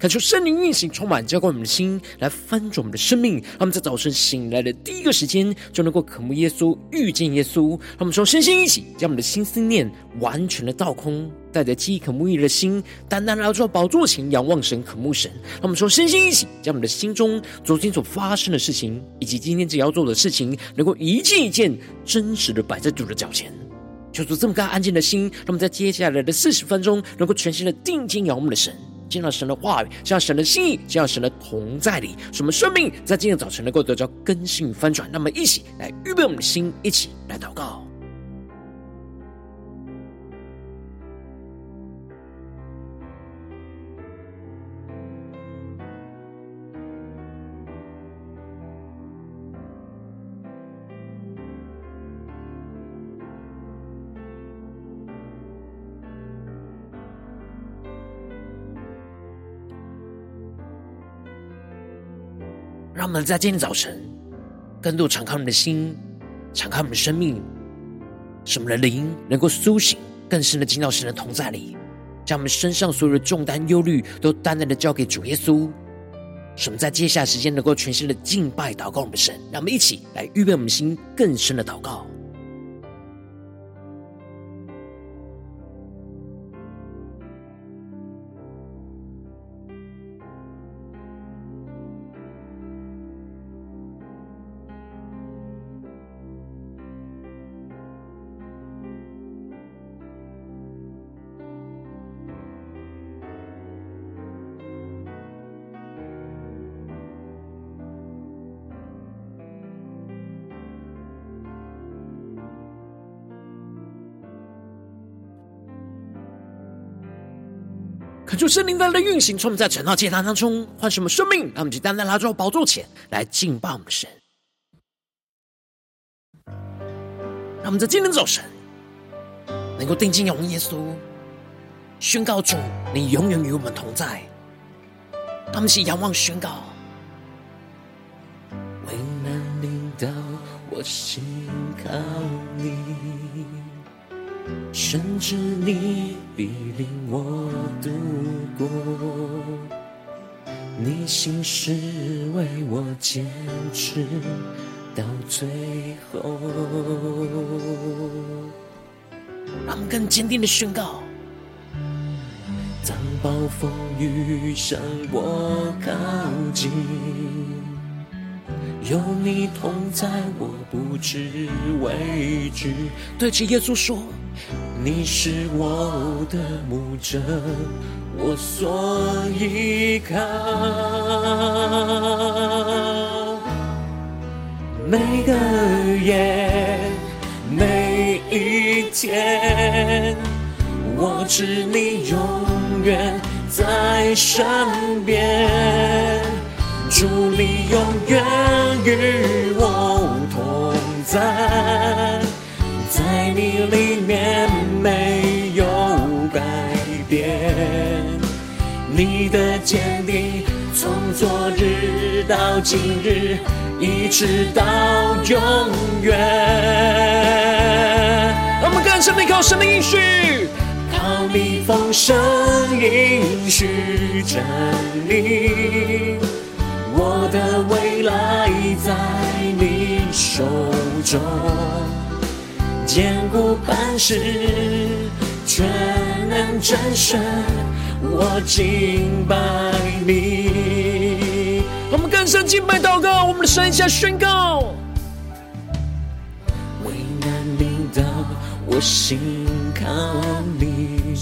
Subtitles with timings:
[0.00, 3.34] 恳求圣灵运行，充满浇灌我们的心，来翻转我们的生命。
[3.34, 7.72] 让我们在早晨醒来的第一个时间，就能够渴慕耶稣，遇见耶稣。
[7.72, 15.30] 让我们说，身心一起，将我们的心思念完全的倒空，带着饥渴慕义的心，单单来到宝座前，仰望神，渴慕神。
[15.56, 23.52] 让我们说，身心一起，将我们的心中昨天所发生的事情，以及今天只要做的事情，能够一件一件真实的摆在主的脚前。
[24.14, 28.74] 求主这么干安静的心，让我们在接下来的四十分钟，能够全心的定睛仰望我们的神。
[29.10, 35.10] 见到神的话语，见到神的心意，见到神的同在里，什么生命在今天早晨能够得到更新翻转。
[35.12, 37.89] 那么，一起来预备我们的心，一起来祷告。
[63.00, 63.98] 让我们在今天早晨，
[64.78, 65.96] 更多敞开我们的心，
[66.52, 67.42] 敞开我们的生命，
[68.44, 69.98] 使我们的灵能够苏醒，
[70.28, 71.78] 更深的进到神的同在里，
[72.26, 75.66] 将我们身上所有的重担、忧虑都单单的交给主耶稣。
[76.56, 79.34] 使我们在接下来时间能够全新的敬拜、祷告我们的神。
[79.50, 82.06] 让我们一起来预备我们心，更深的祷告。
[118.50, 121.44] 圣灵在的运行，从我们在晨祷祭坛当中换什么生命？
[121.54, 124.10] 让我们就单单来到宝座前来敬拜我们神。
[127.62, 128.44] 让我们在今天早晨
[129.78, 130.76] 能够定睛仰望耶稣，
[132.00, 132.56] 宣告主，
[132.92, 134.20] 你永远与我们同在。
[135.46, 136.64] 让我们是仰望宣告。
[138.50, 140.08] 为难临到，
[140.70, 141.22] 我心
[141.84, 141.90] 靠
[142.56, 143.69] 你。
[144.72, 147.50] 甚至你必领我
[147.82, 147.90] 度
[148.58, 148.68] 过，
[150.78, 151.72] 你心事
[152.34, 153.26] 为我坚
[153.72, 154.04] 持
[154.94, 155.48] 到最
[156.12, 156.38] 后。
[159.66, 161.02] 让更坚定的宣告：
[162.86, 164.80] 当暴风雨向
[165.12, 165.92] 我靠
[166.54, 166.70] 近，
[168.90, 170.08] 有你同在，
[170.38, 171.48] 我不知
[171.82, 172.74] 畏惧。
[173.18, 173.98] 对着耶稣说。
[174.82, 177.20] 你是我的牧者，
[178.16, 180.16] 我所依靠。
[184.86, 185.32] 每个
[186.02, 186.80] 夜，
[187.50, 190.16] 每一天，
[190.96, 192.18] 我知你永
[192.82, 194.44] 远在身
[195.04, 195.48] 边，
[196.90, 198.24] 主你永远
[198.84, 200.74] 与我同
[201.04, 202.29] 在。
[203.40, 204.50] 你里面
[204.82, 205.64] 没有
[206.30, 206.42] 改
[207.08, 208.04] 变，
[208.94, 213.38] 你的坚定从昨日到今日，
[213.80, 214.62] 一直到
[215.24, 215.40] 永
[216.02, 216.18] 远。
[218.60, 219.96] 让我们更深地靠神的应许，
[220.92, 222.14] 靠你丰盛
[222.78, 224.44] 应许站
[225.08, 226.18] 立，
[226.92, 228.50] 我的未来
[228.84, 228.94] 在
[229.58, 230.44] 你手
[231.02, 231.18] 中。
[232.92, 234.20] 坚固磐石，
[235.46, 235.64] 全
[236.28, 237.20] 能战胜，
[238.02, 239.36] 我敬拜
[240.04, 241.62] 你。
[241.92, 244.74] 我们更深敬拜祷告，我们的神下宣告：
[246.84, 248.02] 为难临到，
[248.66, 249.20] 我心
[249.72, 249.86] 靠
[250.58, 251.14] 你，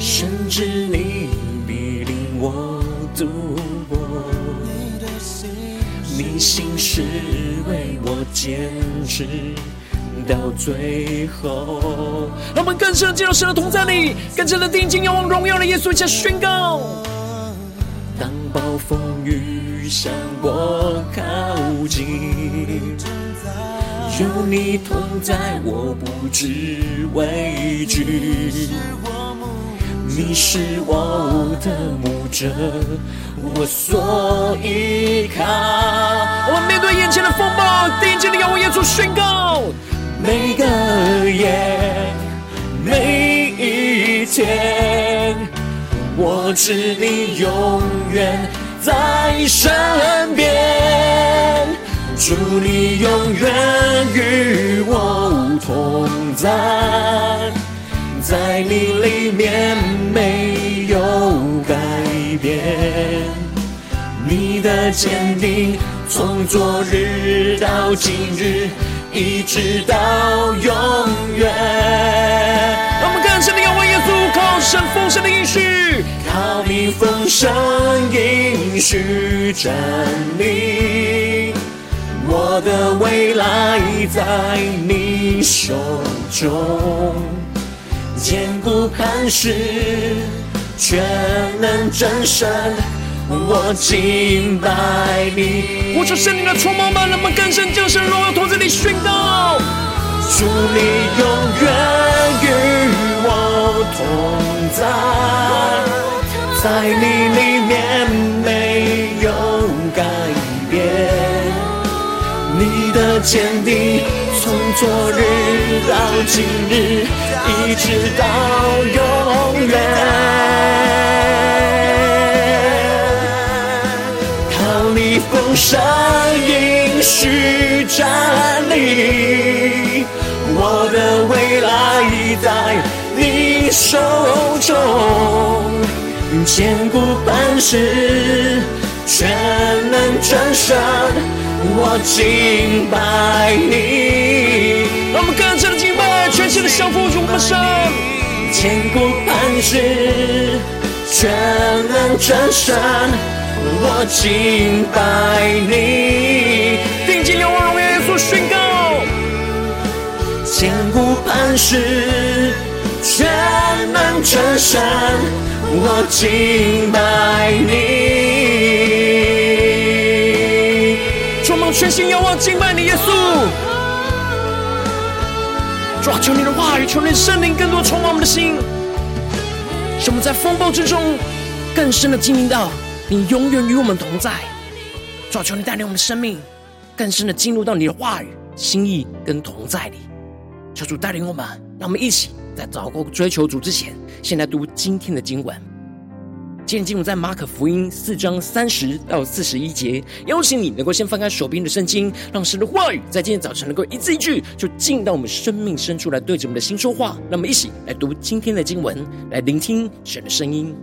[0.00, 1.28] 甚至你
[1.66, 2.82] 必领我
[3.14, 3.26] 度
[3.90, 3.98] 过，
[6.16, 7.02] 你心是
[7.68, 8.70] 为我坚
[9.06, 9.28] 持。
[10.26, 16.80] 到最后，让我们更深的进入神的同在里，更深的定睛仰望荣耀的耶稣，一起宣告：
[18.18, 21.22] 当暴风雨向我靠
[21.88, 22.96] 近，
[24.18, 28.70] 有你同在，我不知畏惧。
[30.16, 32.46] 你是我的牧者，
[33.42, 35.42] 我所依靠。
[36.46, 39.60] 我们面对眼前的风暴，定睛的仰望耶稣宣告：
[40.26, 40.64] 每个
[41.30, 41.54] 夜，
[42.82, 45.36] 每一天，
[46.16, 48.50] 我知你永远
[48.80, 49.70] 在身
[50.34, 51.68] 边，
[52.18, 53.52] 祝你永远
[54.14, 56.50] 与我同在。
[58.22, 59.76] 在你里面
[60.14, 60.98] 没有
[61.68, 61.76] 改
[62.40, 62.64] 变，
[64.26, 65.78] 你的坚定
[66.08, 68.70] 从昨日到今日，
[69.14, 69.96] 一直到
[70.54, 70.74] 永
[71.36, 71.52] 远。
[73.00, 77.48] 让我们更深的仰望耶稣，靠神丰盛的应许，靠你丰盛
[78.12, 79.72] 应许站
[80.36, 81.54] 立，
[82.26, 83.78] 我的未来
[84.12, 85.74] 在你手
[86.32, 87.14] 中。
[88.16, 89.54] 坚固磐石，
[90.76, 91.04] 全
[91.60, 92.48] 能真神，
[93.28, 95.94] 我敬拜你。
[95.94, 99.58] 呼求圣灵的触摸吧，让我们更深将神荣耀同在你宣告。
[100.36, 100.80] 主你
[101.20, 101.24] 永
[101.62, 101.64] 远
[102.42, 102.44] 与
[103.24, 103.28] 我
[103.96, 103.98] 同
[104.74, 104.82] 在，
[106.62, 107.04] 在你
[107.34, 107.38] 里
[107.68, 107.72] 面
[108.44, 108.48] 没
[109.22, 109.26] 有
[109.94, 110.02] 改
[110.70, 110.74] 变，
[112.58, 114.02] 你的坚定
[114.40, 114.42] 从
[114.76, 114.82] 昨
[115.12, 115.20] 日
[115.88, 115.92] 到
[116.26, 116.34] 今
[116.68, 116.72] 日。
[117.46, 117.84] 一直
[118.18, 118.22] 到
[118.84, 118.98] 永
[119.66, 119.72] 远，
[125.54, 125.78] 你丰盛
[126.48, 128.08] 应许站
[128.68, 130.04] 立，
[130.56, 131.68] 我的未来
[132.42, 132.50] 在
[133.16, 133.96] 你手
[134.60, 134.74] 中，
[136.44, 138.62] 坚固磐石，
[139.06, 139.30] 全
[139.92, 140.76] 能真神，
[141.76, 144.88] 我敬拜你。
[145.12, 147.56] 让我们更深的敬拜，全新的降服主我们神。
[148.50, 150.58] 坚固磐石，
[151.12, 151.30] 全
[151.88, 152.74] 能真神，
[153.82, 154.98] 我敬拜
[155.68, 156.78] 你。
[157.06, 158.56] 定睛仰望荣耀耶稣宣告。
[160.44, 162.54] 坚固磐石，
[163.02, 163.26] 全
[163.92, 164.80] 能真神，
[165.70, 167.72] 我敬拜你。
[171.44, 173.12] 充满全心仰望敬拜你耶稣。
[176.02, 178.56] 主啊，求你的话语，求你的圣灵更多充满我们的心，
[179.98, 181.18] 使我们在风暴之中
[181.74, 182.70] 更深的经历到
[183.06, 184.32] 你永远与我们同在。
[185.30, 186.38] 主啊，求你带领我们的生命
[186.96, 189.98] 更深的进入到你的话语、心意跟同在里。
[190.74, 191.46] 求主带领我们，
[191.78, 195.54] 让我们一起在祷告追求主之前，先来读今天的经文。
[196.64, 207.18] 今天经文在马可福音四章三十到四十一节，邀请你能够先翻开手边的圣经，让神的话语在今天早晨能够一字一句，就进到我们生命深处来，对着我们的心说话。
[207.28, 208.96] 让我们一起来读今天的经文，
[209.30, 210.74] 来聆听神的声音。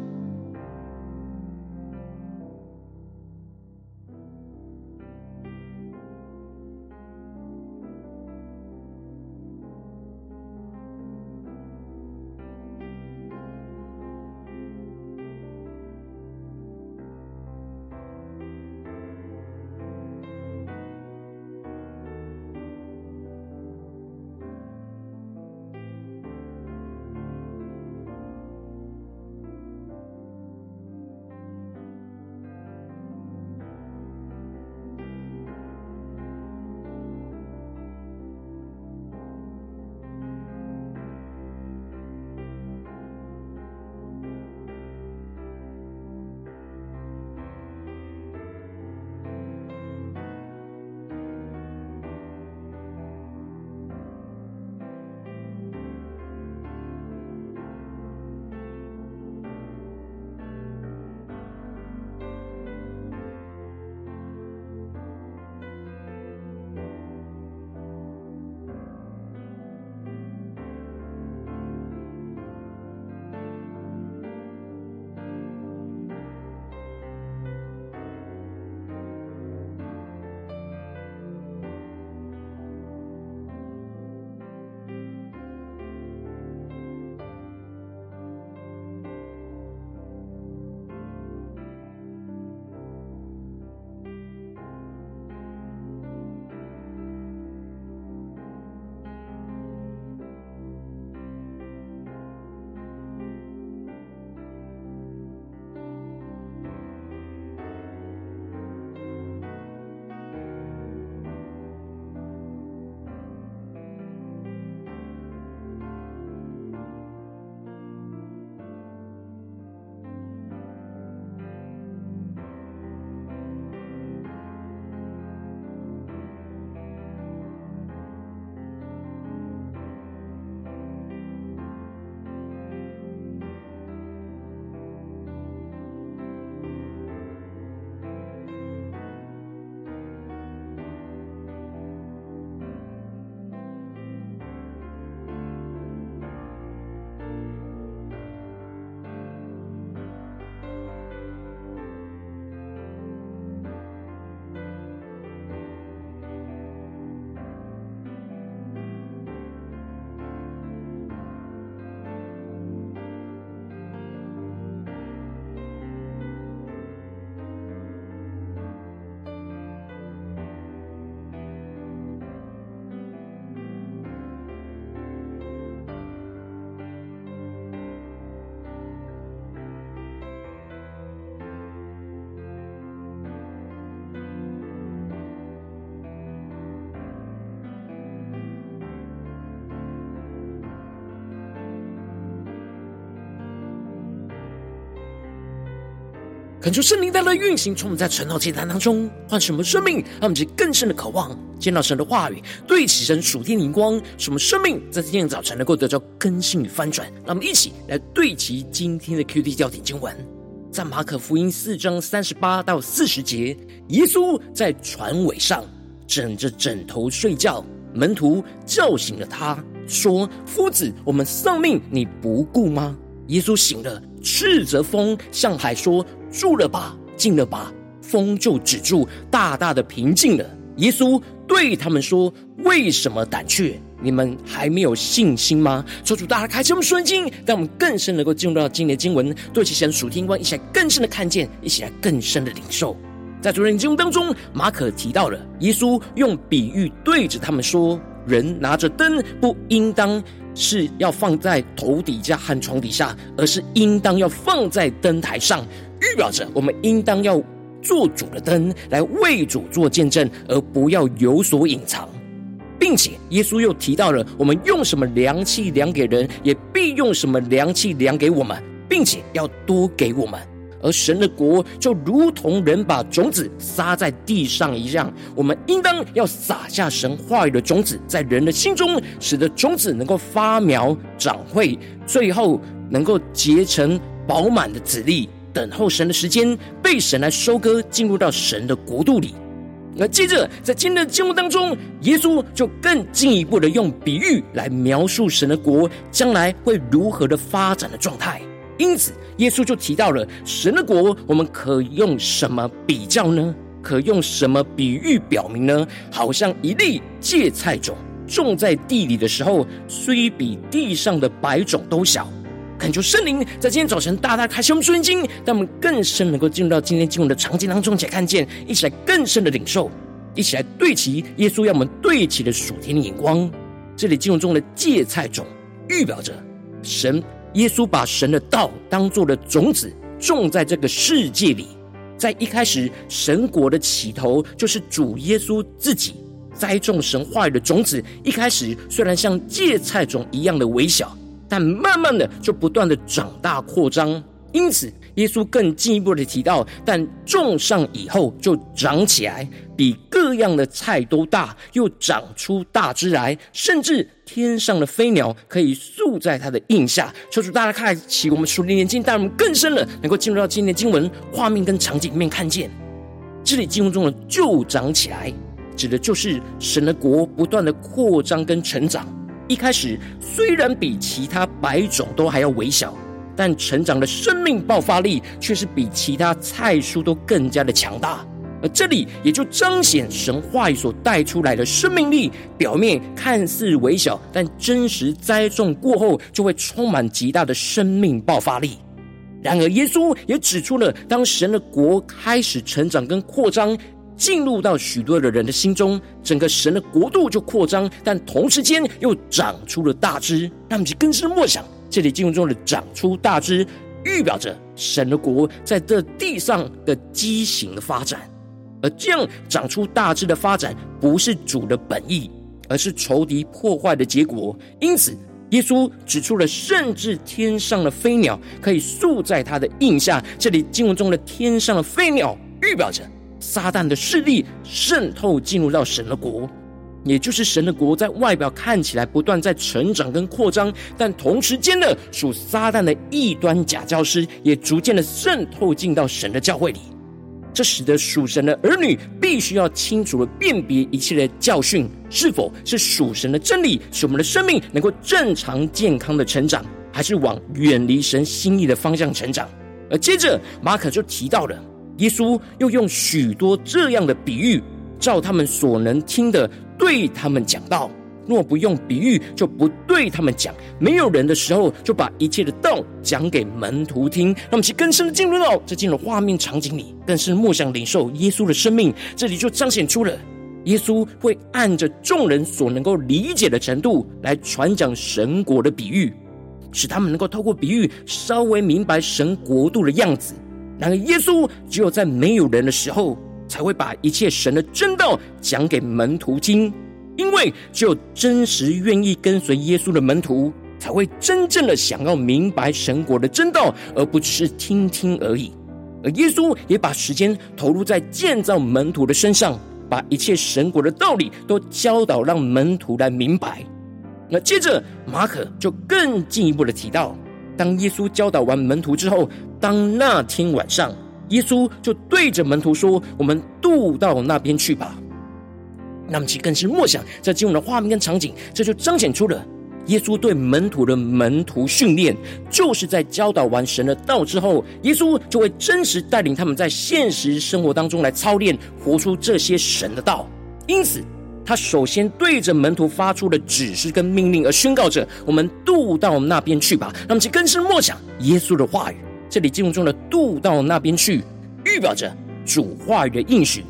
[196.61, 207.11] 恳求圣灵带来运行，从我们在晨祷祭坛当中换什么生命，让我们去更深的渴望见到神的话语，对齐神属天灵光，使我们生命在今天早晨能够得到更新与翻转。
[207.25, 210.15] 让我们一起来对齐今天的 QD 焦点经文，
[210.71, 215.65] 在马可福音四章三十八到四十节，耶稣在船尾上
[216.06, 222.95] 枕着枕头睡觉，门徒叫醒了他，说：“夫子，我们丧命，你不顾吗？”
[223.30, 226.06] 耶稣醒了，斥责风，向海说。
[226.31, 227.71] 住了吧，静了吧，
[228.02, 230.45] 风就止住，大大的平静了。
[230.78, 232.33] 耶稣对他们说
[232.64, 233.80] ：“为什么胆怯？
[234.02, 242.95] 你们还没有信心吗？”求主大家开启我们圣经，让我们更深能够进入到今天的经文，对其神属天光，一起来更深的看见，一起来更深的领受。
[243.42, 250.23] 在昨天经文当中，马可提到了耶稣用比喻对着他们说：“人拿着灯，不应当
[250.56, 255.66] 是要放在头底下和床底下，而是应当要放在灯台上。”
[256.01, 257.41] 预表着我们应当要
[257.81, 262.07] 做主的灯，来为主做见证，而不要有所隐藏，
[262.79, 270.39] 并且耶稣又提到了我们用什么量器量给人，也必用什么量器量给我们，并且要多给我们。
[270.83, 281.77] 而神的国就如同人把种子撒在地上一样，我们应当要撒下神话语的种子在人的心中，使得种子能够发苗长穗，
[282.07, 285.29] 最后能够结成饱满的籽粒。
[285.53, 289.33] 等候神的时间，被神来收割，进入到神的国度里。
[289.93, 298.41] 那接着，在今天的节目当中，耶稣就更进一步的用比喻来描述神的国将来会如何的发展的状态。
[298.77, 303.53] 因此，耶稣就提到了神的国，我们可用什么比较呢？
[303.81, 305.85] 可用什么比喻表明呢？
[306.09, 312.29] 好像一粒芥菜种种在地里的时候，虽比地上的百种都小。
[312.81, 319.88] 恳求圣灵在今天早晨大大开启我们属灵经，让我们更深能够进入到今天经文的场景当中，且看见，一起来更深的领受，
[320.33, 323.47] 一起来对齐耶稣要我们对齐的属天的眼光。
[323.95, 325.45] 这里经文中的芥菜种，
[325.90, 326.33] 预表着
[326.81, 327.21] 神
[327.54, 331.68] 耶稣把神的道当作了种子种在这个世界里。
[332.18, 336.16] 在一开始，神国的起头就是主耶稣自己
[336.56, 338.04] 栽种神话语的种子。
[338.23, 341.16] 一开始虽然像芥菜种一样的微小。
[341.51, 357.13] 但慢慢的就不断的长大扩张，因此耶稣更进一步的提到，但种上以后就长起来，比各样的菜都大，又长出大枝来，甚至天上的飞鸟可以宿在它的荫下。
[357.29, 362.71] 求主大家开启我们属灵眼睛，带我们更深了，能够进入到今天的经文画面跟场景里面看见，
[363.43, 365.33] 这里经文中的就长起来，
[365.75, 369.05] 指的就是神的国不断的扩张跟成长。
[369.51, 372.97] 一开始虽然比其他百种都还要微小，
[373.35, 378.25] 但成长的生命爆发力却是比其他菜蔬都更加的强大。
[378.63, 382.31] 而这里也就彰显神话语所带出来的生命力。
[382.57, 388.77] 表面看似微小，但真实栽种过后，就会充满极大的生命爆发力。
[389.43, 393.77] 然而，耶稣也指出了，当神的国开始成长跟扩张。
[394.21, 400.44] 进入到许多的人的心中，整个神的国度就扩张，但同时间又长出了大枝。
[400.69, 403.66] 让我们去更深默想，这里经文中的长出大枝，
[404.06, 408.21] 预表着神的国在这地上的畸形的发展。
[408.83, 412.30] 而这样长出大枝的发展，不是主的本意，
[412.69, 414.56] 而是仇敌破坏的结果。
[414.80, 415.18] 因此，
[415.49, 420.23] 耶稣指出了，甚至天上的飞鸟可以宿在他的荫下。
[420.37, 423.01] 这里经文中的天上的飞鸟，预表着。
[423.42, 426.50] 撒旦的势力渗透进入到神的国，
[427.04, 436.80] 也就是神的国在外表看起来不断在成长跟扩张，但同时间的属撒旦的异端假教师也逐渐的渗透进到神的教会里。
[437.54, 449.50] 这使得属神的儿女必须要清楚的辨别一切的教训是否是属神的真理，使我们的生命能够正常健康的成长，还是往远离神心意的方向成长。
[449.90, 451.62] 而接着马可就提到了。
[452.01, 454.61] 耶稣又用许多这样的比喻，
[454.99, 457.89] 照他们所能听的对他们讲道。
[458.27, 460.53] 若不用比喻，就不对他们讲。
[460.79, 464.27] 没有人的时候，就把一切的道讲给门徒听。
[464.27, 468.93] 让我们去更深的进入到这进入画面场景里，更是默想领受耶稣的生命。
[469.15, 470.17] 这里就彰显出了
[470.65, 476.13] 耶稣会按着众人所能够理解的程度来传讲神国的比喻，
[476.71, 480.35] 使他们能够透过比喻稍微明白神国度的样子。
[480.81, 483.16] 然而，耶稣只有在没有人的时候，
[483.47, 486.73] 才会把一切神的真道讲给门徒听。
[487.18, 495.54] 因为只有真实愿意跟随耶稣的门徒，才会真正的想要明白神国的真道，而不只是听听而已。
[496.04, 503.64] 而耶稣也把时间投入在建造门徒的身上，把一切神国的道理都教导，让门徒来明白。
[504.28, 507.16] 那接着马可就更进一步的提到，
[507.57, 509.29] 当耶稣教导完门徒之后，
[509.59, 510.93] 当那天晚上，
[511.29, 514.97] 耶稣就对着门徒说：“我们渡到那边去吧。”
[516.08, 519.45] 那么其更是默想这经文的画面跟场景，这就彰显出了。
[519.88, 522.15] 耶稣对门徒的门徒训练，
[522.49, 530.27] 就是在教导完神的道之后，耶稣就会真实带领他们在现实生活当中来操练，活出这些神的道。
[530.67, 531.01] 因此，
[531.45, 538.95] 他首先对着门徒发出的指示跟命令，而宣告着：“我们渡到那边去吧。”那么，其更是默想耶稣的话语。
[539.30, 541.23] 这里经文中的“渡到那边去”，
[541.65, 543.63] 预表着主话语的应许。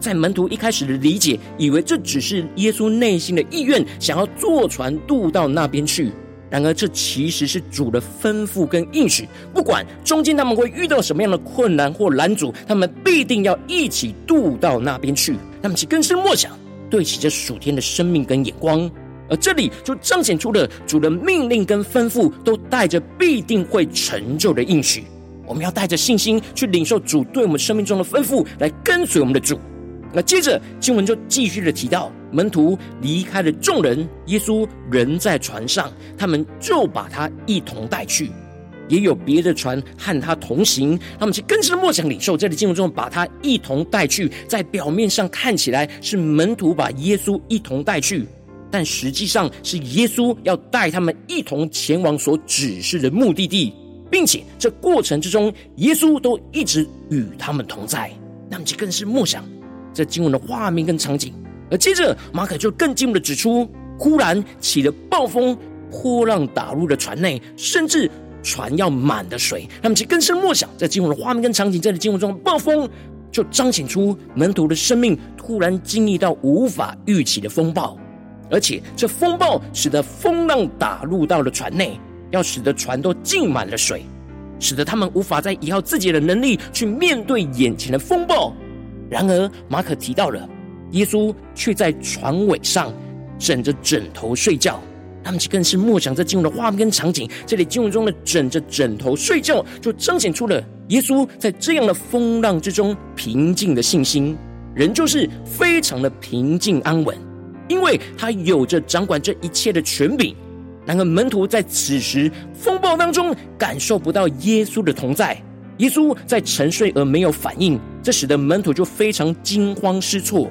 [0.00, 6.12] 在门徒一开始的理解，以为这只是耶稣内心的意愿，想要坐船渡到那边去。
[6.48, 9.28] 然而，这其实是主的吩咐跟应许。
[9.52, 15.36] 不管中间他们会遇到什么样的困难或拦阻，他们必定要一起渡到那边去。
[15.60, 16.56] 他们其更深默想，
[16.90, 18.90] 对齐着属天的生命跟眼光。
[19.30, 25.04] 而这里就彰显出了主的命令跟吩咐，都带着必定会成就的应许。
[25.46, 29.58] 我们要带着信心去领受主对我们生命中的吩咐，来跟随我们的主。
[30.12, 38.30] 那接着经文就继续的提到，门徒离开了众人，耶稣人在船上，他们就把他一同带去，
[38.88, 40.98] 也有别的船和他同行。
[41.18, 48.26] 他们去更深的默想领受，这里经文中把他一同带去，在表面上看起来是门徒把耶稣一同带去，
[48.70, 53.72] 但实际上是耶稣要带他们一同前往所指示的目的地，
[54.10, 58.10] 并且这过程之中，耶稣都一直与他们同在。
[58.50, 59.44] 那么就更是默想。
[59.92, 61.32] 这经文的画面跟场景，
[61.70, 65.58] 而接着马可就更进一步的指出，忽然起了暴风，
[65.90, 68.08] 波浪打入了船内，甚至
[68.48, 69.68] 船要满了水。
[69.82, 72.88] 那么其更深默想，在经文的画面跟场景，这里经文中暴风
[73.30, 77.94] 就彰显出门徒的生命突然经历到无法预期的风暴，
[78.50, 84.02] 而且这风暴使得风浪打入到了船内，要使得船都浸满了水，
[84.58, 88.54] 使得他们无法再依靠自己的能力去面对眼前的风暴。
[89.10, 90.48] 然而，马可提到了
[90.92, 92.90] 耶稣却在船尾上
[93.38, 94.80] 枕着枕头睡觉。
[95.22, 97.28] 他们更是默想这经文的画面跟场景。
[97.46, 104.36] 这里经文中的枕着枕头睡觉，就彰显出了耶稣在这样的风浪之中平静的信心，
[104.74, 107.16] 人就是非常的平静安稳，
[107.68, 110.34] 因为他有着掌管这一切的权柄。
[110.86, 115.36] 然而，门徒在此时风暴当中感受不到耶稣的同在。
[115.76, 120.50] 耶稣在沉睡而没有反应，这使得门徒就非常惊慌失措。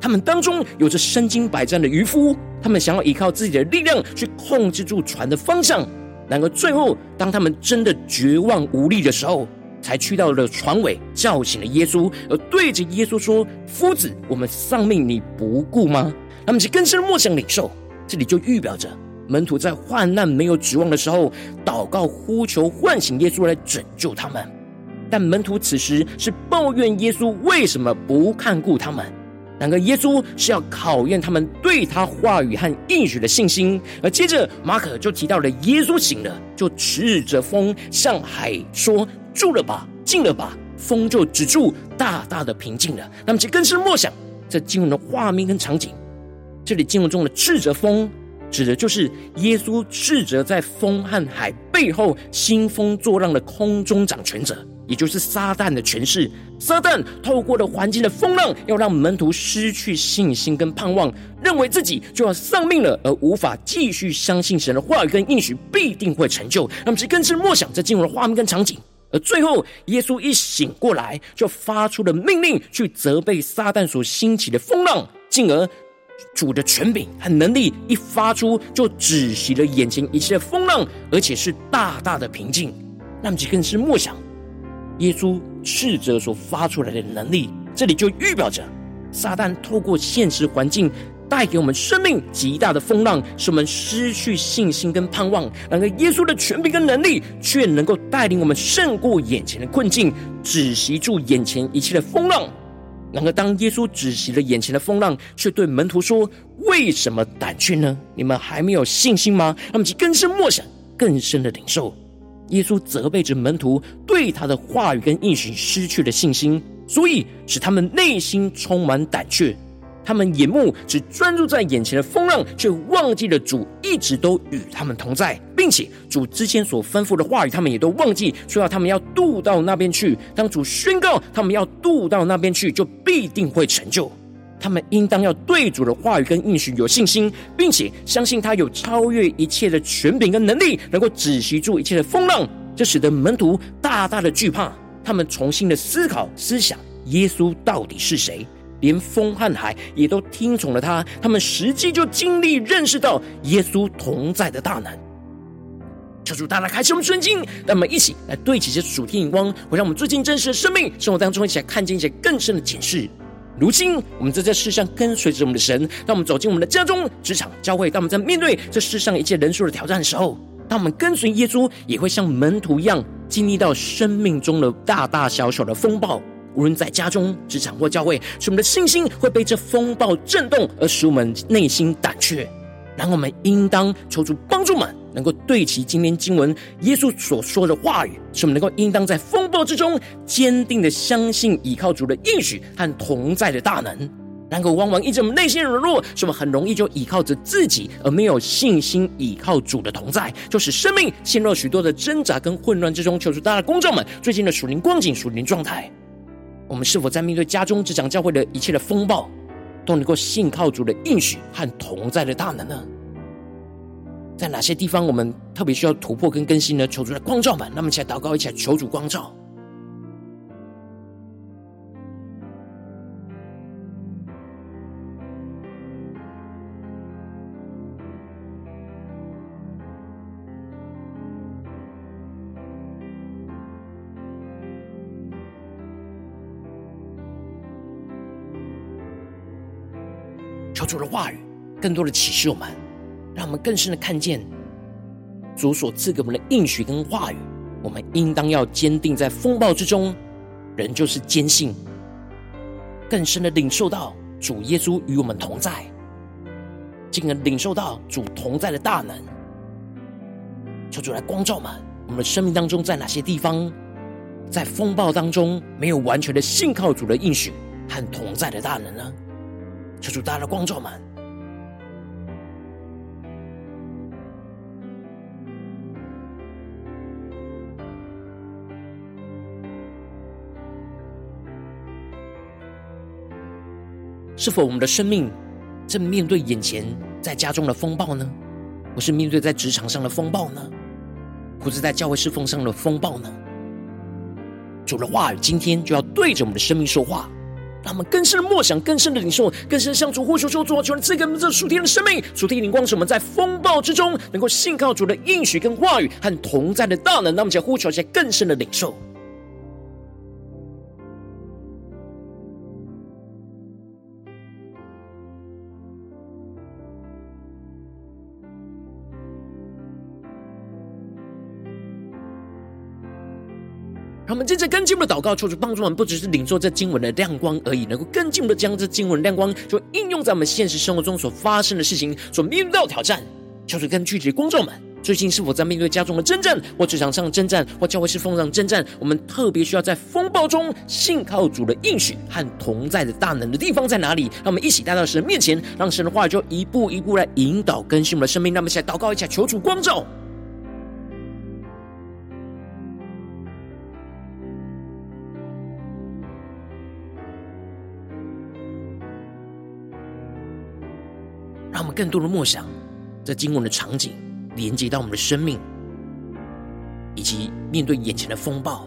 [0.00, 5.86] 他们当中有着身经百战的渔夫，他们想要依靠自己的力量去控制住船的方向。
[6.28, 9.46] 然而最后，当他们真的绝望无力的时候，
[9.80, 16.12] 才去到了船尾，叫醒了耶稣，而对着耶稣说：“夫子，我们丧命你不顾吗？”
[16.44, 17.70] 他们是更深默想领受，
[18.06, 18.88] 这里就预表着
[19.28, 21.32] 门徒在患难没有指望的时候，
[21.64, 24.44] 祷告呼求唤醒耶稣来拯救他们。
[25.08, 29.06] 但门徒此时是抱怨耶稣为什么不看顾他们，
[29.58, 33.80] 然而耶稣是要考验他们对他话语和应许的信心。
[34.02, 43.10] 而接着马可就提到了耶稣醒了，就斥着风向海说：“住了吧，静了吧。”风就止住，大大的平静了。
[43.24, 44.12] 那么，这更是默想
[44.46, 45.90] 这经文的画面跟场景。
[46.66, 48.10] 这里经文中的斥责风，
[48.50, 54.54] 指的就是耶稣斥责在风和海背后兴风作浪的空中掌权者。
[54.86, 66.68] 也就是撒旦的权势，撒旦透过了环境的风浪，要让门徒失去信心跟盼望，认为自己就要丧命了，而无法继续相信神的话语跟应许必定会成就。
[66.84, 68.78] 那么，其更是默想这进入了画面跟场景。
[69.12, 75.68] 而最后，耶稣一醒过来，就发出了命令，去责备撒旦所兴起的风浪，进而
[76.34, 82.74] 主的权柄和能力一发出，就止息了眼前一切的风浪，而且是大大的平静。
[83.22, 84.16] 那么，其实更是默想。
[84.98, 88.62] 耶稣斥责所发出来的能力，这里就预表着
[89.12, 90.90] 撒旦透过现实环境
[91.28, 95.50] 带给我们生命极大的风浪，使我们失去信心跟盼望。
[95.68, 102.48] 然而，耶稣的权柄跟能力却能够带领我们胜过眼前的困境，止息住眼前一切的风浪。
[103.12, 106.28] 然而，当耶稣止息了眼前的风浪，却对门徒说
[106.68, 107.96] ：“为什么胆怯呢？
[108.14, 110.64] 你们还没有信心吗？”他们就更深默想，
[110.96, 111.94] 更深的领受。
[112.48, 119.56] 耶稣责备着门徒对他的话语跟应许失去了信心，所以使他们内心充满胆怯。
[120.04, 130.16] 他们眼目只专注在眼前的风浪，却忘记了主一直都与他们同在，并且主之前所吩咐的话语，他们也都忘记，说要他们要渡到那边去。
[130.32, 134.08] 当主宣告他们要渡到那边去，就必定会成就。
[134.58, 142.48] 他们应当要对主的话语跟应许有信心，并且相信他有超越一切的权柄跟能力，能够止息住一切的风浪。
[142.74, 144.72] 这使得门徒大大的惧怕，
[145.04, 148.46] 他们重新的思考思想，耶稣到底是谁？
[148.80, 151.02] 连风和海也都听从了他。
[151.22, 154.92] 他们实际就经历认识到耶稣同在的大能。
[156.24, 163.08] 求主大大开启我们圣经，让我们一起来对齐这主题眼光，会让我们最近真实的生命生活当中一起来看见一些更深的警示。
[163.58, 170.38] 如今我们在这世上跟随着我们的神，当我们走进我们的家中、职场、教会，当我们在面对这世上一切人数的挑战的时候。
[170.68, 176.20] 当我们跟随耶稣，也会像门徒一样，经历到生命中的大大小小的风暴。
[176.54, 182.48] 无论在家中、职场或教会，使我们的信心会被这风暴震动，而使我们内心胆怯。
[182.96, 194.10] 然后我们应当求主帮助们，能够对齐今天经文耶稣所说的话语，使我们能够应当在风暴之中，坚定的相信依靠主的应许和同在的大能。
[194.48, 203.18] 然而，往往因着我们内心软弱，使我们很容易就依靠着自己，而没有信心依靠主的同在，就使生命陷入许多的挣扎跟混乱之中。
[203.18, 205.90] 求主大家的光照们，最近的属灵光景、属灵状态，
[206.68, 209.28] 我们是否在面对家中、职场、教会的一切的风暴，
[209.86, 212.82] 都能够信靠主的应许和同在的大能呢？
[214.36, 216.86] 在哪些地方我们特别需要突破跟更新呢？
[216.86, 219.34] 求主的光照们，那么一起来祷告，一起来求主光照。
[240.86, 241.38] 主的话语，
[241.82, 242.68] 更多的启示我们，
[243.34, 244.40] 让我们更深的看见
[245.56, 247.36] 主所赐给我们的应许跟话语。
[247.82, 250.14] 我们应当要坚定在风暴之中，
[250.76, 251.74] 人就是坚信，
[253.08, 255.84] 更深的领受到主耶稣与我们同在，
[257.10, 259.16] 进而领受到主同在的大能。
[260.90, 261.70] 求主来光照们，
[262.06, 263.70] 我们的生命当中在哪些地方，
[264.50, 267.52] 在风暴当中没有完全的信靠主的应许
[267.88, 269.12] 和同在的大能呢？
[270.06, 270.92] 求主大家的光照们，
[284.36, 285.28] 是否我们的生命
[285.88, 286.84] 正面对眼前
[287.20, 288.30] 在家中的风暴呢？
[288.94, 290.70] 或是面对在职场上的风暴呢？
[291.60, 293.28] 或是在教会侍奉上的风暴呢？
[294.86, 297.28] 主的话语今天就要对着我们的生命说话。
[297.86, 308.98] 让我们更深的默想，更深的领受，更深的向主呼求说：“主啊，求你赐给我们这属天的生命，属天灵光，使我们在风暴之中能够信靠主的应许跟话语和同在的大能。”让我们在呼求一些更深的领受。
[324.46, 333.20] 们接着更进一步的祷告，求主帮助我们，不只是领受这经文的亮光而已，能够更进一步的将这经文的亮光，就应用在我们现实生活中所发生的事情，所面对到的挑战。
[333.66, 338.86] 求主更具体的光照们，最近是否在面对家中的征战，或职场上的征战，或教会侍奉上征战？
[339.00, 344.30] 我们特别需要在风暴中信靠主的应许和同在的大能的地方在哪里？
[344.44, 348.54] 让我们一起带到神面前，让神的话就一步一步来引导更新我们的生命。
[348.54, 350.06] 那我们一起来祷告一下，求主光照。
[361.96, 362.66] 更多的默想
[363.24, 364.12] 在经文的场景，
[364.54, 365.58] 连接到我们的生命，
[367.14, 368.86] 以及面对眼前的风暴，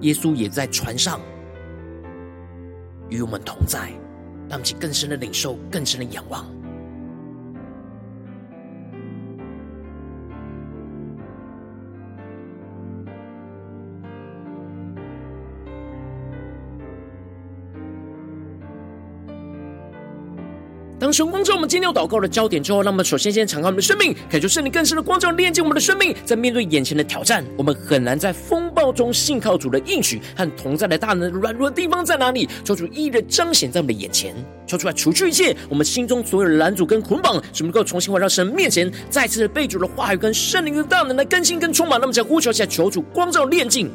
[0.00, 1.20] 耶稣也在船上
[3.10, 3.92] 与我们同在，
[4.48, 6.46] 让其更深的领受，更深的仰望。
[21.08, 26.14] 当神光照我们今天要祷告的焦点之后，让我们首先先敞开我们的生命，恳求圣灵更深的光照，连接我们的生命。
[26.22, 31.30] 在面对眼前的挑战，我们很难在风暴中信靠主的应许和同在的大能。
[31.30, 32.46] 软弱的地方在哪里？
[32.62, 34.34] 求主一一的彰显在我们的眼前，
[34.66, 41.98] 求主来除去一切我们心中所有的拦阻跟捆绑，使我们能够重新回到神面前，再次的被主的话语跟圣灵的大能来更新跟充满。
[41.98, 43.90] 那么，在呼求下，求主光照炼净。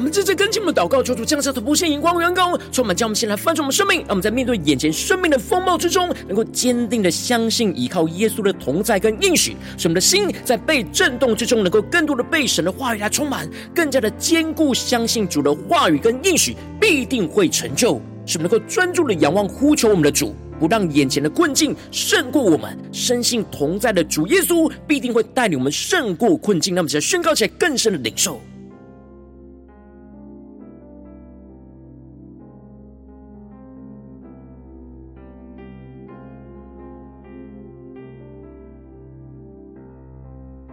[0.00, 3.98] 我们这次跟进我们的祷告，求主降下突破性荧光、远高，充满将我们先来翻转我们生命。
[3.98, 22.74] 让我们在面对眼前生命的风暴之中，能够坚定的相信，依靠耶稣的同在跟应许，使我们的心在被震动之中，能够更多的被神的话语来充满，更加的坚固，相信主的话语跟应许必定会成就，使我们能够专注的仰望、呼求我们的主，不让眼前的困境胜过我们。
[22.90, 26.74] 深信同在的主耶稣必定会带领我们胜过困境。
[26.74, 28.40] 那么，在宣告起来更深的领受。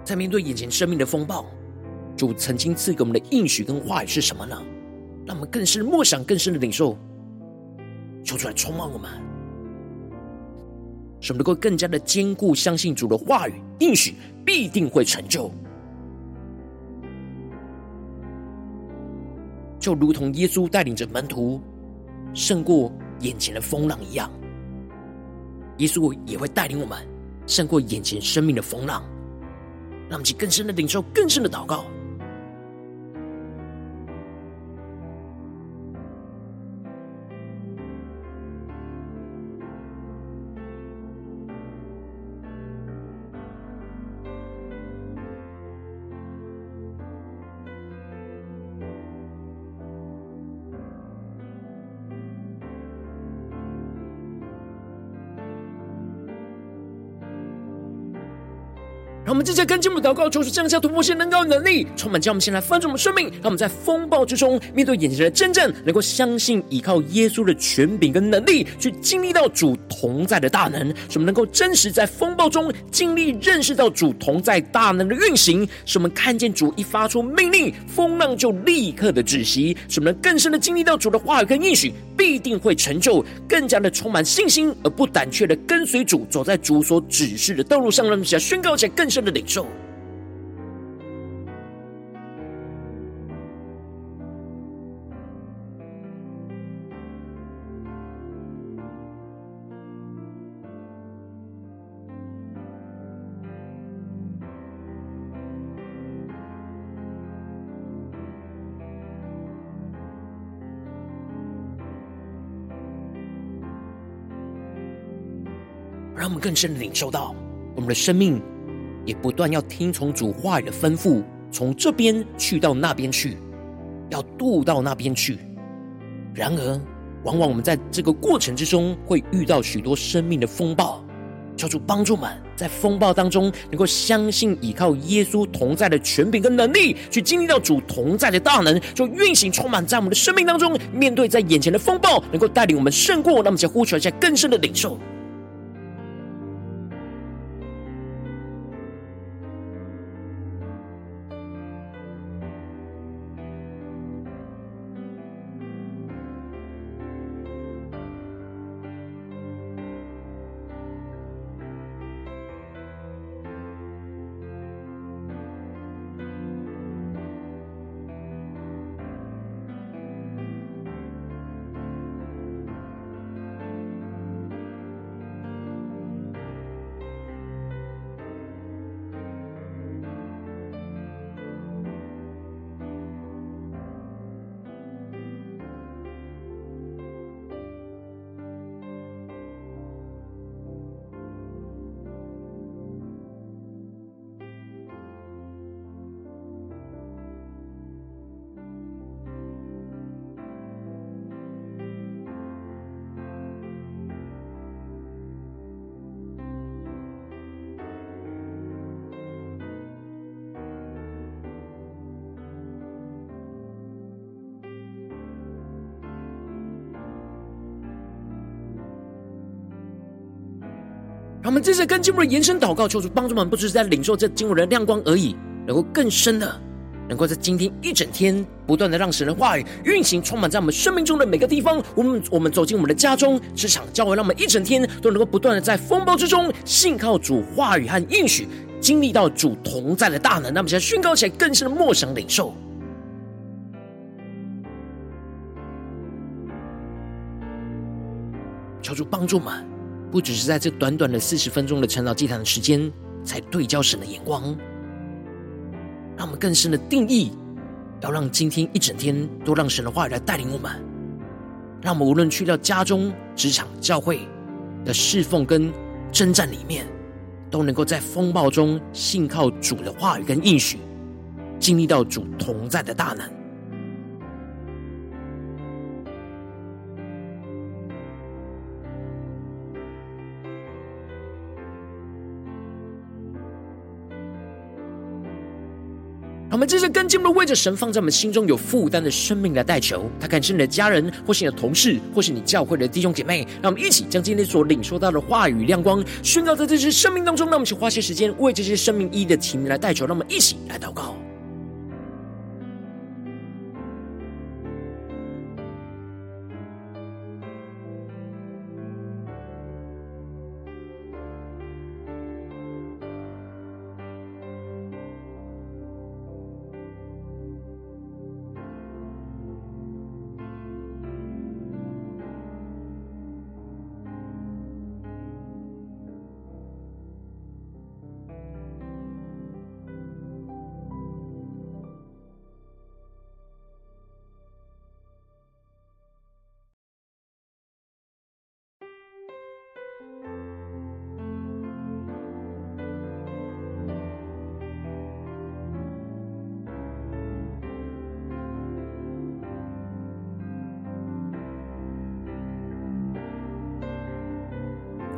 [0.07, 1.45] 在面对眼前生命的风暴，
[2.15, 4.57] 主曾经赐给我们的应许跟话语是什么呢？
[5.25, 6.97] 让我们更深默想、更深的领受，
[8.23, 9.11] 求出来充满我们，
[11.19, 14.15] 使我们能够更加的坚固，相信主的话语应许
[14.45, 15.51] 必定会成就，
[19.77, 21.59] 就如同耶稣带领着门徒
[22.33, 22.89] 胜过
[23.19, 24.31] 眼前的风浪一样，
[25.79, 26.97] 耶稣也会带领我们
[27.45, 29.03] 胜过眼前生命的风浪。
[30.09, 31.85] 让我们更深的领受，更深的祷告。
[59.47, 63.27] 让我们直接跟进我们的祷告，求主降下突破性、能高能力，充满将我们先来翻转我们生命。
[63.35, 70.89] 让我们在风暴之中，面对眼前的真正，能够相信依靠耶稣的权柄跟能力，去经历到主同在的大能。
[71.09, 75.67] 使我们能够真实在风暴中经历、认识到主同在大能的运行。
[75.85, 79.77] 使我们看见主一发出命令，风浪就立刻的止息。
[79.87, 88.05] 使我们能更深的经历到主的话语跟应许必定会成就，更加的充满信心，而不胆怯的跟随主，走在主所指示的道路上。
[88.05, 89.27] 让我们想宣告起来更深。
[89.27, 89.67] 的领受，
[116.15, 117.35] 让我们更深的领受到
[117.75, 118.41] 我们的生命。
[119.07, 123.37] 也不断要听从主话语的吩咐，从这边去到那边去，
[124.09, 125.39] 要渡到那边去。
[126.33, 126.81] 然而，
[127.23, 131.01] 往往我们在这个过程之中会遇到许多生命的风暴，
[131.55, 140.77] 求主帮助们在风暴当中能够相信依靠耶稣同在的权柄跟能力，去经历到主同在的大能，就运行充满在我们的生命当中。
[140.91, 144.99] 面对在眼前的风暴，能够带领我们胜过，那么就呼求一下更深的领受。
[221.47, 225.33] 我们接着跟经文的延伸祷告，求主帮助我们，不只是在领受这经文的亮光而已，
[225.65, 226.61] 能够更深的，
[227.07, 231.81] 能够在今天一整天，不断的让神的话语运行，充满在我们生命中的每个地方。
[231.95, 238.45] 我们我们走进我们的家中、职场、教会，让我们一整天都能够不断的在风暴之中，信靠主话语和应许，
[238.81, 240.53] 经历到主同在的大能。
[240.53, 242.53] 那么，现在宣告起来，更深的默想领受，
[248.81, 249.76] 求主帮助我们。
[250.11, 252.91] 不只是在这短短的四十分钟的晨祷祭坛的时间，
[253.23, 254.55] 才对焦神的眼光，
[256.15, 257.31] 让我们更深的定义
[258.01, 260.71] 要让今天一整天都让神的话语来带领我们，
[261.81, 264.21] 让我们无论去到家中、职场、教会
[264.85, 265.71] 的侍奉跟
[266.11, 266.87] 征战里面，
[267.51, 270.79] 都能够在风暴中信靠主的话语跟应许，
[271.59, 273.36] 经历到主同在的大能。
[286.49, 290.09] 让我们接着跟进，我们为着神放在我们心中有负担的生命来代求。
[290.17, 293.45] 他可能是你的家人，或是你的同事，或是你教会的弟兄姐妹。
[293.61, 297.47] 让我们一起将今天所领受到的话语亮光宣告在这些生命当中。
[297.47, 300.05] 让我们去花些时间为这些生命一的提名来代求。
[300.05, 301.17] 让我们一起来祷告。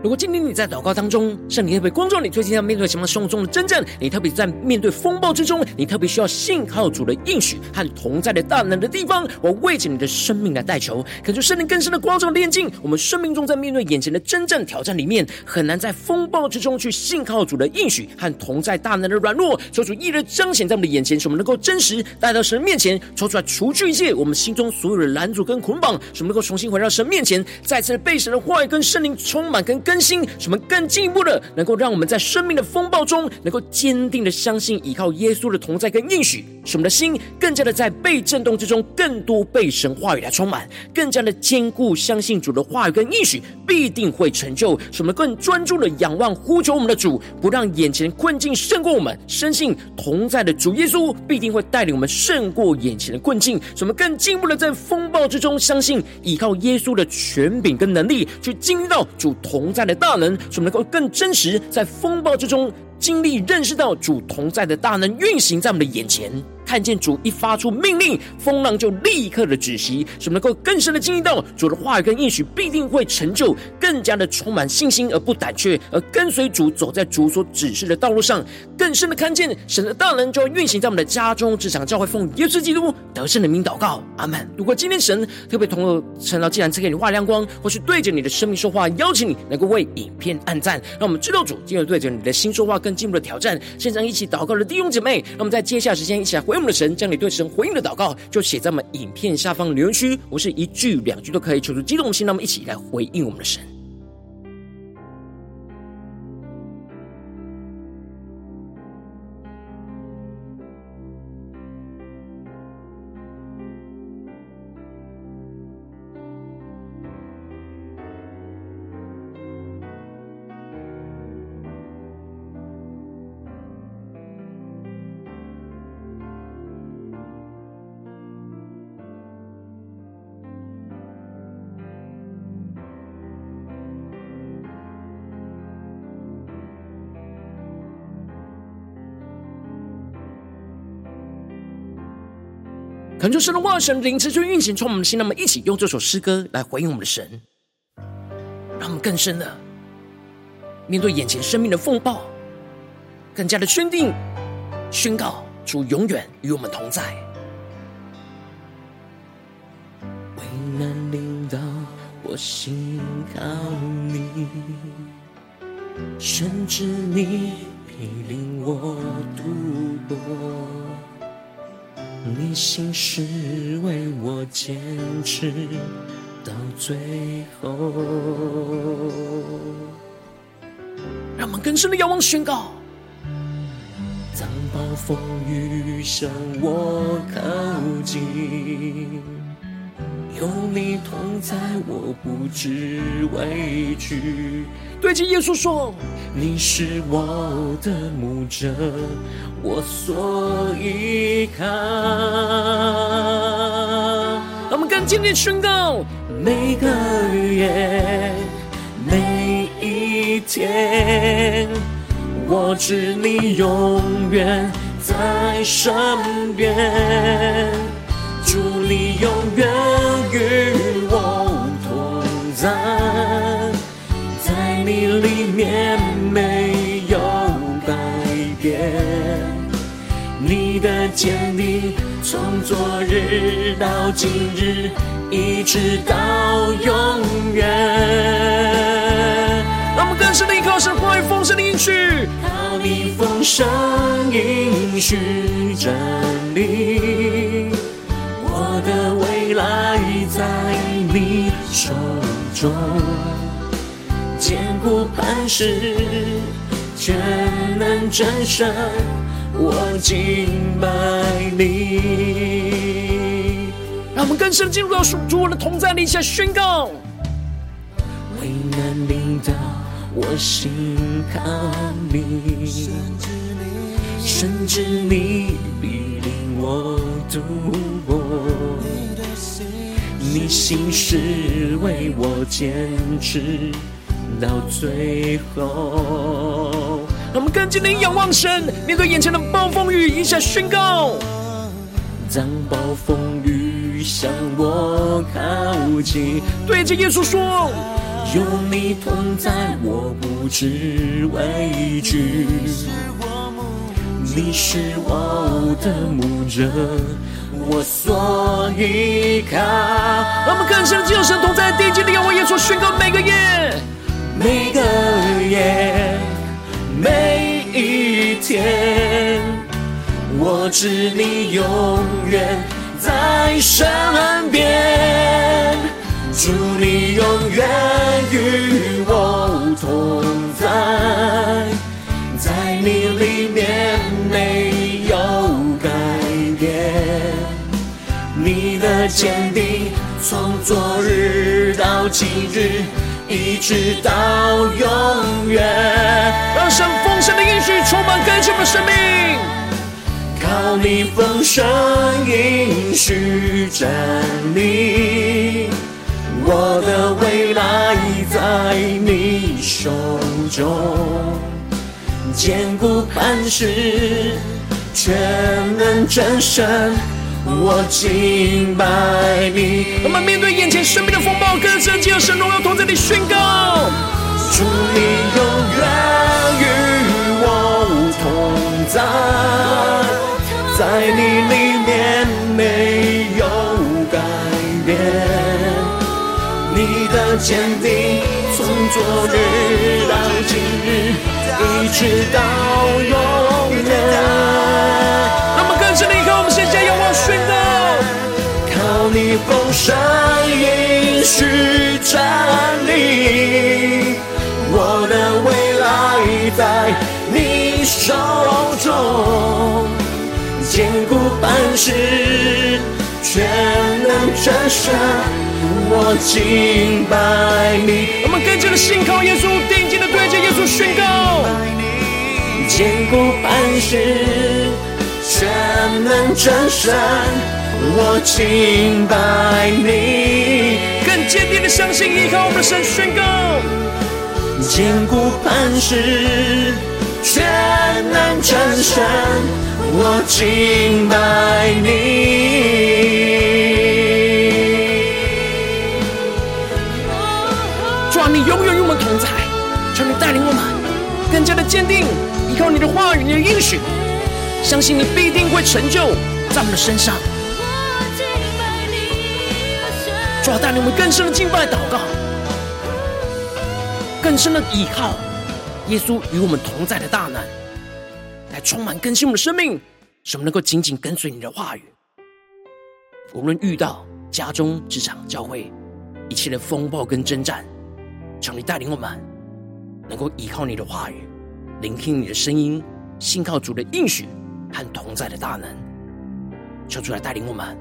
[0.10, 3.86] 如果今天你在祷告当中，圣灵特别光照你，最近要面对什么生活中的征战？
[4.00, 29.80] 你特别在面对风暴之中，你特别需要信靠主的应许和同在的大能的地方，我为着你的生命来代求，恳求圣灵更深的光照炼净我们生命中在面对眼前的真正挑战里面，很难在风暴之中去信靠主的应许和同在大能的软弱，求主一日彰显在我们的眼前，使我们能够真实带到神面前，抽出来除去一切我们心中所有的拦阻跟捆绑，使我们能够重新回到神面前，再次被神的话语跟圣灵充满跟。
[30.00, 59.89] 更新，什么更进一步的，能够让我们在生命的风暴中，能够坚定的相信，依靠耶稣的同在跟应许，使我们的心更加的在被震动之中，更多被神话语来充满，更加的坚固，相信主的话语跟应许必定会成就，使我们更专注的仰望呼求我们的主，不让眼前的困境胜过我们，深信同在的主耶稣必定会带领我们胜过眼前的困境，使我们更进一步的在风暴之中，相信依靠耶稣的权柄跟能力，去经历到主同在。
[59.90, 66.32] 的大能，使我们能够更真实，在风暴之中经历、认识到主同在的大能运行在我们的眼前。
[66.70, 78.46] 看见主一发出命令，风浪就立刻的止息，使我们能够更深的经历到主的话语跟应许必定会成就，更加的充满信心而不胆怯，而跟随主走在主所指示的道路上，
[78.78, 84.48] 更深的看见神的大能就要运行在我们的家中、职场、教会，奉耶稣基督得胜的名祷告，阿门。
[84.56, 93.60] 如果今天神特别同我陈老既然赐给你话亮光，或是对着你的生命说话，邀请你能够为影片按赞，让我们知道主今日对着你的心说话，更进一步的挑战。
[93.80, 96.59] 现场一起祷告的弟兄姐妹，让我们在接下来时间一起来回。
[96.60, 100.20] 我们的神将你对神回应的祷告，就写在我们影片下方留言区。
[100.30, 103.79] 我是一句两句都可以，求出激动心，那么一起来回应我们的神。
[143.40, 147.42] 神的话、神灵持续运行，从我们的心，让我们一起用这首诗歌来回应我们的神，
[148.80, 149.56] 让我们更深的
[150.88, 152.22] 面对眼前生命的风暴，
[153.34, 154.14] 更加的坚定
[154.92, 157.16] 宣告主永远与我们同在。
[160.02, 160.44] 危
[160.78, 161.58] 难临到，
[162.24, 163.00] 我信
[163.36, 163.42] 靠
[164.08, 164.48] 你，
[166.18, 167.54] 甚至你
[167.88, 168.96] 必领我
[169.36, 169.44] 度
[170.08, 170.18] 过。
[172.38, 173.22] 你心事
[173.84, 174.78] 为我坚
[175.24, 175.52] 持
[176.44, 176.96] 到最
[177.62, 177.70] 后，
[181.38, 182.72] 让我们更深的仰望宣告。
[184.40, 185.18] 当暴风
[185.48, 186.30] 雨向
[186.62, 187.42] 我靠
[188.04, 189.22] 近，
[190.40, 193.02] 有你同在，我不知
[193.34, 194.66] 畏惧。
[195.02, 195.94] 对着耶稣说
[196.34, 198.74] ：“你是我的牧者，
[199.62, 201.66] 我所依靠。
[205.06, 206.06] 今天宣告，
[206.40, 206.88] 每个
[207.34, 208.32] 夜，
[209.10, 211.68] 每一天，
[212.48, 214.72] 我知你永远
[215.02, 216.76] 在身边，
[218.46, 219.68] 祝你永远
[220.40, 222.24] 与我同
[222.56, 222.70] 在，
[224.42, 226.00] 在你里面
[226.32, 227.20] 没有
[227.86, 227.94] 改
[228.62, 228.80] 变，
[230.40, 234.90] 你的坚定从昨日到今日，
[235.30, 237.68] 一直到永远。
[239.98, 241.92] 让我们更深的依靠神话语丰盛的应许，
[242.42, 243.68] 靠你丰盛
[244.32, 245.94] 应许站
[246.56, 247.70] 立，
[248.42, 249.14] 我的
[249.50, 249.98] 未来
[250.30, 250.46] 在
[251.12, 251.92] 你手
[252.54, 252.72] 中，
[254.38, 255.96] 坚固磐石，
[256.96, 257.18] 全
[257.80, 258.72] 能战胜。
[259.56, 260.88] 我敬拜
[261.58, 262.00] 你，
[264.14, 266.92] 让我们更深进入到主我的同在里下宣告。
[268.40, 269.52] 为难你到，
[270.14, 270.70] 我心
[271.34, 271.42] 靠
[272.14, 272.80] 你，
[274.24, 275.88] 甚至你必
[276.22, 277.00] 领我
[277.32, 277.42] 度
[278.06, 278.22] 过，
[280.20, 283.72] 你心事为我坚持
[284.40, 287.08] 到最后。
[287.34, 291.14] 我们更坚定仰望神，面对眼前的暴风雨，一下宣告：
[292.34, 297.72] 当暴风雨向我靠近，对着耶稣说，
[298.36, 302.46] 有你同在，我不知畏惧。
[304.36, 306.70] 你是我的牧者，
[307.72, 309.58] 我所依靠。
[310.50, 313.34] 我们更深的进入神同在，地基的仰望耶稣宣告：每个夜，
[314.36, 314.82] 每个
[315.48, 316.18] 夜。
[317.02, 319.42] 每一天，
[320.38, 322.58] 我知你永远
[323.00, 323.88] 在身
[324.52, 325.78] 边，
[326.34, 327.70] 祝你永远
[328.32, 330.24] 与我同
[330.60, 330.68] 在，
[332.38, 333.99] 在你里面
[339.00, 342.84] 的坚定从昨日到今日。
[343.30, 344.12] 一直到
[344.58, 345.64] 永远，
[346.56, 349.38] 让神丰盛的应许充满更新我们的生命。
[350.42, 351.64] 靠你丰盛
[352.28, 353.88] 应许站
[354.56, 355.70] 立，
[356.44, 357.96] 我的未来
[358.32, 359.92] 在你手
[360.50, 361.38] 中，
[362.34, 364.40] 坚固磐石，
[364.92, 365.16] 全
[365.78, 366.66] 能战胜。
[367.62, 370.02] 我敬拜你。
[370.04, 373.36] 我们面对眼前生命的风暴，更深进入神荣耀同在里宣告：
[374.52, 375.00] 主你
[375.36, 375.40] 永
[375.78, 375.82] 远
[376.62, 376.64] 与
[377.42, 377.48] 我
[378.22, 378.24] 同
[378.88, 379.02] 在，
[380.78, 380.80] 在
[381.18, 381.54] 你里
[381.86, 381.90] 面
[382.56, 382.60] 没
[383.38, 383.44] 有
[384.12, 384.18] 改
[384.86, 384.96] 变。
[386.76, 386.78] 你
[387.12, 387.48] 的坚
[387.82, 387.88] 定
[388.56, 388.58] 从
[388.94, 388.96] 昨
[389.28, 389.36] 日
[390.08, 390.14] 到
[390.48, 390.52] 今
[390.86, 390.88] 日，
[391.60, 391.98] 一直
[392.32, 392.38] 到
[393.02, 393.14] 永
[393.84, 393.90] 远。
[399.30, 399.96] 你丰盛
[400.50, 401.46] 应许
[402.04, 402.20] 站
[402.88, 404.16] 立，
[404.72, 405.14] 我的
[405.46, 405.86] 未来
[406.58, 406.60] 在
[407.32, 408.12] 你手
[408.82, 409.86] 中，
[410.68, 411.94] 坚固磐石，
[413.22, 413.46] 全
[414.02, 414.92] 能战胜，
[415.92, 418.24] 我敬拜你。
[418.24, 421.46] 我们跟着的信靠耶稣，定睛的对着耶稣宣告：
[422.68, 424.74] 坚固磐石，
[425.22, 425.48] 全
[426.04, 427.59] 能战胜。
[427.82, 433.22] 我敬拜你，更坚定的相信依靠我们的神宣告，
[434.62, 436.74] 坚固磐石，
[437.24, 437.44] 全
[438.12, 439.04] 能战胜。
[439.92, 441.16] 我敬拜
[441.82, 441.88] 你，
[448.12, 449.28] 主啊，你永远与我们同在，
[449.96, 450.62] 求你带领我们
[451.32, 452.06] 更加的坚定，
[452.54, 453.80] 依靠你的话语、你的应许，
[454.64, 456.14] 相信你必定会成就
[456.52, 457.16] 在我们的身上。
[460.50, 462.00] 要带领我们更深的敬拜祷告，
[464.22, 465.14] 更深的依靠
[465.90, 467.36] 耶稣与我们同在的大能，
[468.52, 469.80] 来充满更新我们的生命，
[470.24, 471.84] 使我们能够紧紧跟随你的话语。
[473.34, 475.72] 无论遇到家中、职场、教会
[476.30, 477.64] 一切的风暴跟征战，
[478.42, 479.22] 求你带领我们
[480.08, 481.28] 能够依靠你的话语，
[481.82, 482.84] 聆听你的声音，
[483.20, 484.28] 信靠主的应许
[484.74, 485.70] 和同在的大能，
[486.88, 487.78] 求主来带领我们。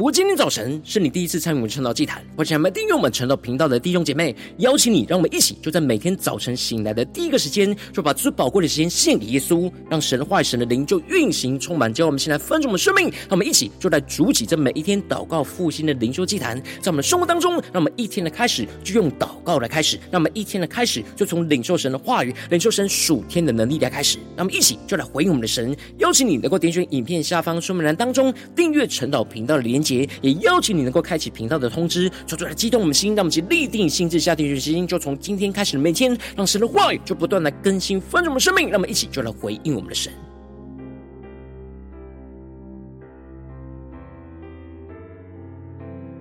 [0.00, 13.10] 如果今天早晨是你第一次参与我们晨祷祭坛，或者还没订阅我们晨祷频道的弟兄姐妹，邀请你，让我们一起就在每天早晨醒来的第一个时间，就把最宝贵的时间献给耶稣，让神的话、神的灵就运行充满，教我们现在分盛我们生命。
[13.10, 24.16] 让我们一起就来主起这每一天祷告复兴的灵修祭坛，在我们的生活当中，让我们一天的开始就用祷告来开始，让我们一天的开始就从领受神的话语、领受神属天的能力来开始。
[24.34, 29.89] 让我们一起就来回应我们的神，邀请你能够点选影片下方说明栏当中订阅晨祷频道的连接
[30.20, 40.12] 也邀请你能够开启频道的通知，说出来激动我们心，让我们去立定心志下定决心，就从今天开始的每天，让神的话语就不断来更新丰盛我们生命，让我们一起就来回应我们的神。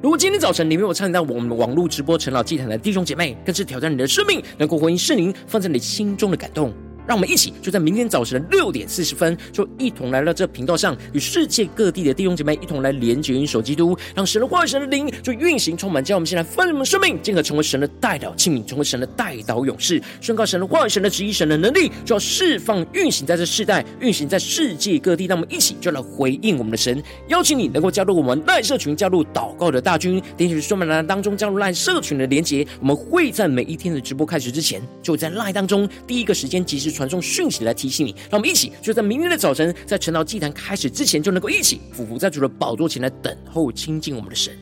[0.02, 6.74] 如果今天早晨你没有参与到我们网络直播陈老祭坛的弟兄姐妹，更是挑战你的生命，能够回应圣灵放在你心中的感动。
[7.10, 25.26] 让我们一起就在明天早晨的六点四十分，就一同来到这频道上，与世界各地的弟兄姐妹一同来连结、领受基督，让神的话语、神的灵就运行充满，叫我们先来丰盛的生命，进而成为神的代祷器皿，成为神的代祷勇士，宣告神的话语、神的旨意、神的能力，就要释放、运行在这世代，运行在世界各地。
[25.26, 32.68] 让我们一起就来回应我们的神，邀请你能够加入我们赖社群，加入祷告的大军，点击说明栏当中加入赖社群的连接。
[32.80, 44.54] 我们会在每一天的直播开始之前，就在赖当中第一个时间及时传送讯息来提醒你，让我们一起就在明天的早晨，在晨祷祭坛开始之前，就能够一起俯伏在主的宝座前来等候亲近我们的神。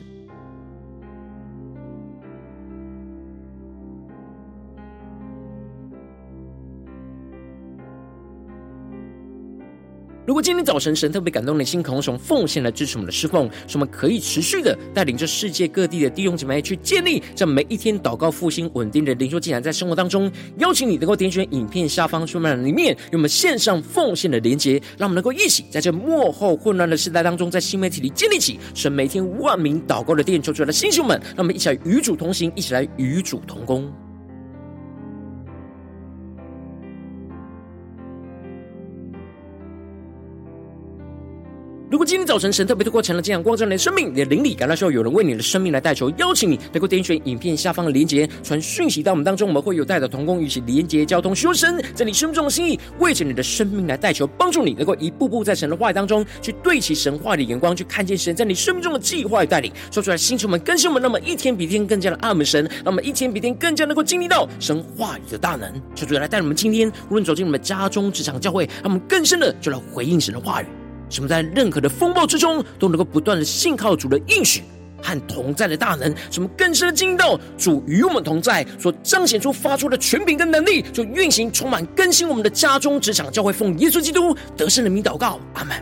[10.27, 33.89] 如果今天早晨神特别感动你的心，渴望从奉献来支持我们的侍奉，使我们可以持续的带领着世界各地的弟兄姐妹去建立这每一天祷告复兴稳定的灵修进展，在生活当中，邀请你能够点选影片下方说明栏里面有我们线上奉献的连结，让我们能够一起在这末后混乱的时代当中，在新媒体里建立起神每天万名祷告的殿，求主的弟兄们，让我们一起来与主同行，一起来与主同工。
[42.07, 70.65] 今天早晨神特别透过成了这样光照你的生命，你的灵里感到需要有人为你的生命来代求，邀请你能够点选影片下方的连结，传讯息到我们当中，我们会有代祷同工与其连结交通，求神在你生命中的心意，为着你的生命来代求，帮助你能够一步步在神的话语当中去对齐神话的眼光，去看见神在你生命中的计划与带领，说出来，星球们更新我们，那么一天比一天更加的爱我们神，那么一天比一天更加能够经历到神话语的大能，求主来带我们今天无论走进我们家中、职场、教会，让我们更深的就来回应神的话语。
[71.09, 74.63] 什么在任何的风暴之中，都能够不断的信靠主的应许
[75.01, 85.75] 和同在的大能，什么更深的经历到主与我们同在，所彰显出发出的权柄跟能力，就运行充满更新我们的家中、职场、教会，奉耶稣基督得胜的名祷告，阿门。